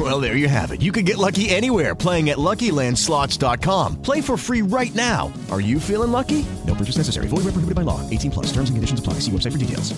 [0.10, 0.80] Well, there you have it.
[0.80, 3.96] You can get lucky anywhere playing at LuckyLandSlots.com.
[4.02, 5.30] Play for free right now.
[5.50, 6.44] Are you feeling lucky?
[6.66, 7.26] No purchase necessary.
[7.28, 8.00] Void where prohibited by law.
[8.08, 8.46] 18 plus.
[8.52, 9.20] Terms and conditions apply.
[9.20, 9.92] See website for details.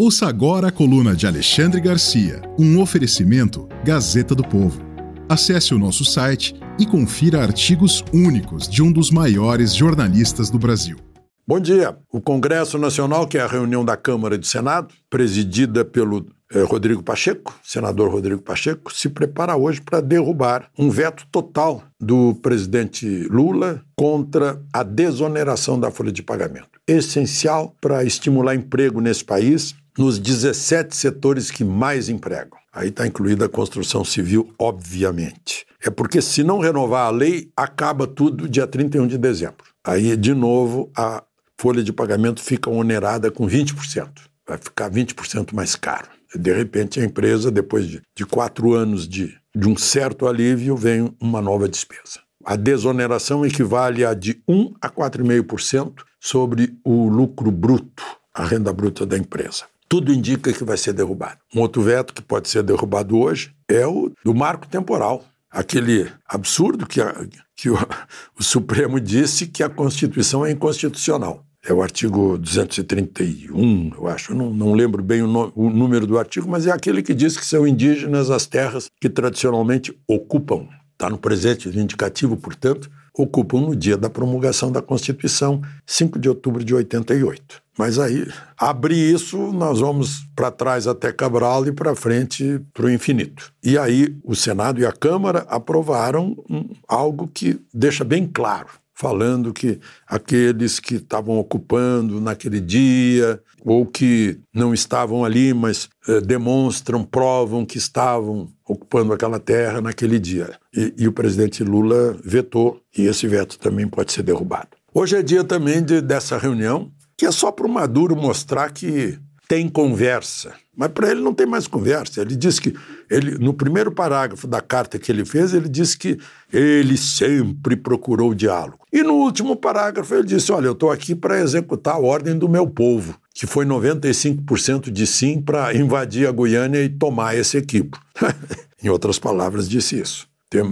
[0.00, 4.80] Ouça agora a coluna de Alexandre Garcia, um oferecimento Gazeta do Povo.
[5.28, 11.07] Acesse o nosso site e confira artigos únicos de um dos maiores jornalistas do Brasil.
[11.48, 11.96] Bom dia.
[12.12, 16.60] O Congresso Nacional, que é a reunião da Câmara e do Senado, presidida pelo eh,
[16.60, 23.06] Rodrigo Pacheco, senador Rodrigo Pacheco, se prepara hoje para derrubar um veto total do presidente
[23.30, 26.78] Lula contra a desoneração da folha de pagamento.
[26.86, 32.58] Essencial para estimular emprego nesse país nos 17 setores que mais empregam.
[32.70, 35.66] Aí está incluída a construção civil, obviamente.
[35.82, 39.64] É porque se não renovar a lei, acaba tudo dia 31 de dezembro.
[39.84, 41.24] Aí, de novo, a
[41.60, 44.08] folha de pagamento fica onerada com 20%.
[44.46, 46.08] Vai ficar 20% mais caro.
[46.34, 51.14] De repente, a empresa, depois de, de quatro anos de, de um certo alívio, vem
[51.20, 52.20] uma nova despesa.
[52.44, 59.04] A desoneração equivale a de 1 a 4,5% sobre o lucro bruto, a renda bruta
[59.04, 61.38] da empresa tudo indica que vai ser derrubado.
[61.54, 65.24] Um outro veto que pode ser derrubado hoje é o do marco temporal.
[65.50, 67.26] Aquele absurdo que, a,
[67.56, 67.78] que o,
[68.38, 71.42] o, Supremo disse que a Constituição é inconstitucional.
[71.66, 74.32] É o artigo 231, eu acho.
[74.32, 77.12] Eu não, não lembro bem o, no, o número do artigo, mas é aquele que
[77.12, 80.68] diz que são indígenas as terras que tradicionalmente ocupam.
[80.92, 86.64] Está no presente indicativo, portanto, ocupam no dia da promulgação da Constituição, 5 de outubro
[86.64, 87.60] de 88.
[87.76, 88.26] Mas aí,
[88.56, 93.52] abrir isso, nós vamos para trás até Cabral e para frente para o infinito.
[93.62, 99.52] E aí, o Senado e a Câmara aprovaram um, algo que deixa bem claro falando
[99.52, 99.78] que
[100.08, 107.64] aqueles que estavam ocupando naquele dia, ou que não estavam ali, mas eh, demonstram, provam
[107.64, 110.50] que estavam ocupando aquela terra naquele dia.
[110.74, 114.70] E, e, o presidente Lula vetou, e esse veto também pode ser derrubado.
[114.92, 119.16] Hoje é dia também de, dessa reunião, que é só para o Maduro mostrar que
[119.48, 120.52] tem conversa.
[120.76, 122.20] Mas para ele não tem mais conversa.
[122.20, 122.72] Ele diz que,
[123.10, 126.18] ele, no primeiro parágrafo da carta que ele fez, ele disse que
[126.52, 128.78] ele sempre procurou diálogo.
[128.92, 132.48] E no último parágrafo ele disse: Olha, eu estou aqui para executar a ordem do
[132.48, 137.98] meu povo, que foi 95% de sim para invadir a Guiânia e tomar esse equipo.
[138.80, 140.28] em outras palavras, disse isso.
[140.50, 140.62] Tem,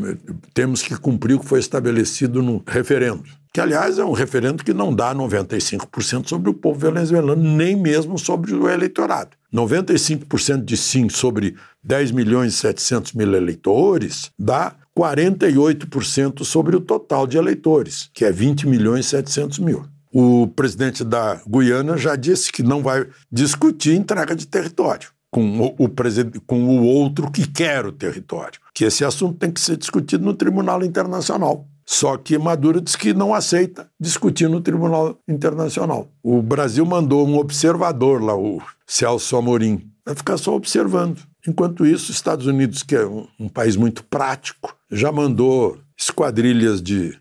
[0.55, 3.25] temos que cumprir o que foi estabelecido no referendo
[3.57, 8.19] que aliás é um referendo que não dá 95% sobre o povo venezuelano, nem mesmo
[8.19, 9.31] sobre o eleitorado.
[9.51, 17.27] 95% de sim sobre 10 milhões e 700 mil eleitores dá 48% sobre o total
[17.27, 19.87] de eleitores, que é 20 milhões e 700 mil.
[20.13, 25.75] O presidente da Guiana já disse que não vai discutir entrega de território com o,
[25.79, 25.91] o,
[26.47, 30.35] com o outro que quer o território, que esse assunto tem que ser discutido no
[30.35, 31.67] Tribunal Internacional.
[31.89, 36.09] Só que Maduro diz que não aceita discutir no Tribunal Internacional.
[36.21, 41.21] O Brasil mandou um observador lá, o Celso Amorim, vai ficar só observando.
[41.47, 47.17] Enquanto isso, Estados Unidos, que é um, um país muito prático, já mandou esquadrilhas de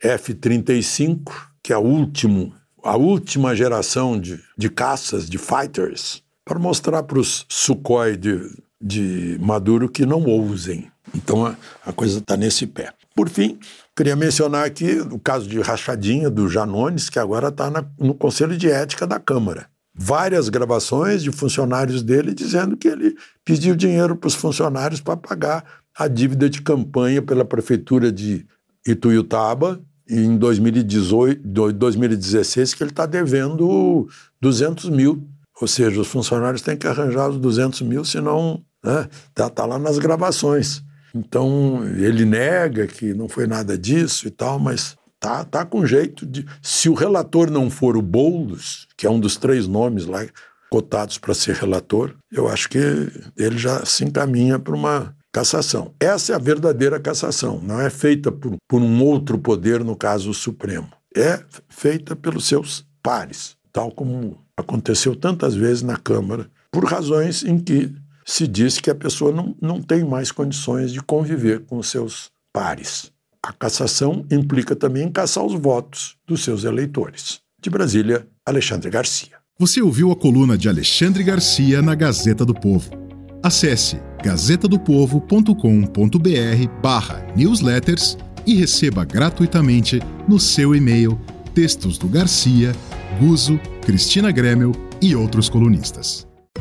[0.00, 1.30] é, F-35,
[1.62, 7.18] que é a, último, a última geração de, de caças, de fighters, para mostrar para
[7.18, 10.90] os Sukhoi de, de Maduro que não ousem.
[11.14, 12.92] Então a, a coisa está nesse pé.
[13.14, 13.58] Por fim,
[13.96, 18.68] queria mencionar aqui o caso de rachadinha do Janones, que agora está no Conselho de
[18.68, 19.66] Ética da Câmara.
[19.96, 23.14] Várias gravações de funcionários dele dizendo que ele
[23.44, 25.64] pediu dinheiro para os funcionários para pagar
[25.96, 28.44] a dívida de campanha pela prefeitura de
[28.84, 34.08] Ituiutaba em 2018, 2016 que ele está devendo
[34.40, 35.24] 200 mil.
[35.60, 39.64] Ou seja, os funcionários têm que arranjar os 200 mil, senão está né, tá, tá
[39.64, 40.82] lá nas gravações.
[41.14, 46.26] Então, ele nega que não foi nada disso e tal, mas tá, tá com jeito
[46.26, 46.44] de.
[46.60, 50.26] Se o relator não for o Boulos, que é um dos três nomes lá
[50.68, 52.78] cotados para ser relator, eu acho que
[53.36, 55.94] ele já se encaminha para uma cassação.
[56.00, 60.30] Essa é a verdadeira cassação, não é feita por, por um outro poder, no caso
[60.30, 60.88] o Supremo.
[61.16, 67.58] É feita pelos seus pares, tal como aconteceu tantas vezes na Câmara, por razões em
[67.58, 67.94] que
[68.24, 72.30] se diz que a pessoa não, não tem mais condições de conviver com os seus
[72.52, 73.12] pares.
[73.42, 77.40] A cassação implica também caçar os votos dos seus eleitores.
[77.60, 79.36] De Brasília, Alexandre Garcia.
[79.58, 82.90] Você ouviu a coluna de Alexandre Garcia na Gazeta do Povo.
[83.42, 88.16] Acesse gazetadopovo.com.br barra newsletters
[88.46, 91.20] e receba gratuitamente no seu e-mail
[91.54, 92.72] textos do Garcia,
[93.20, 96.26] Guzo, Cristina Gremel e outros colunistas.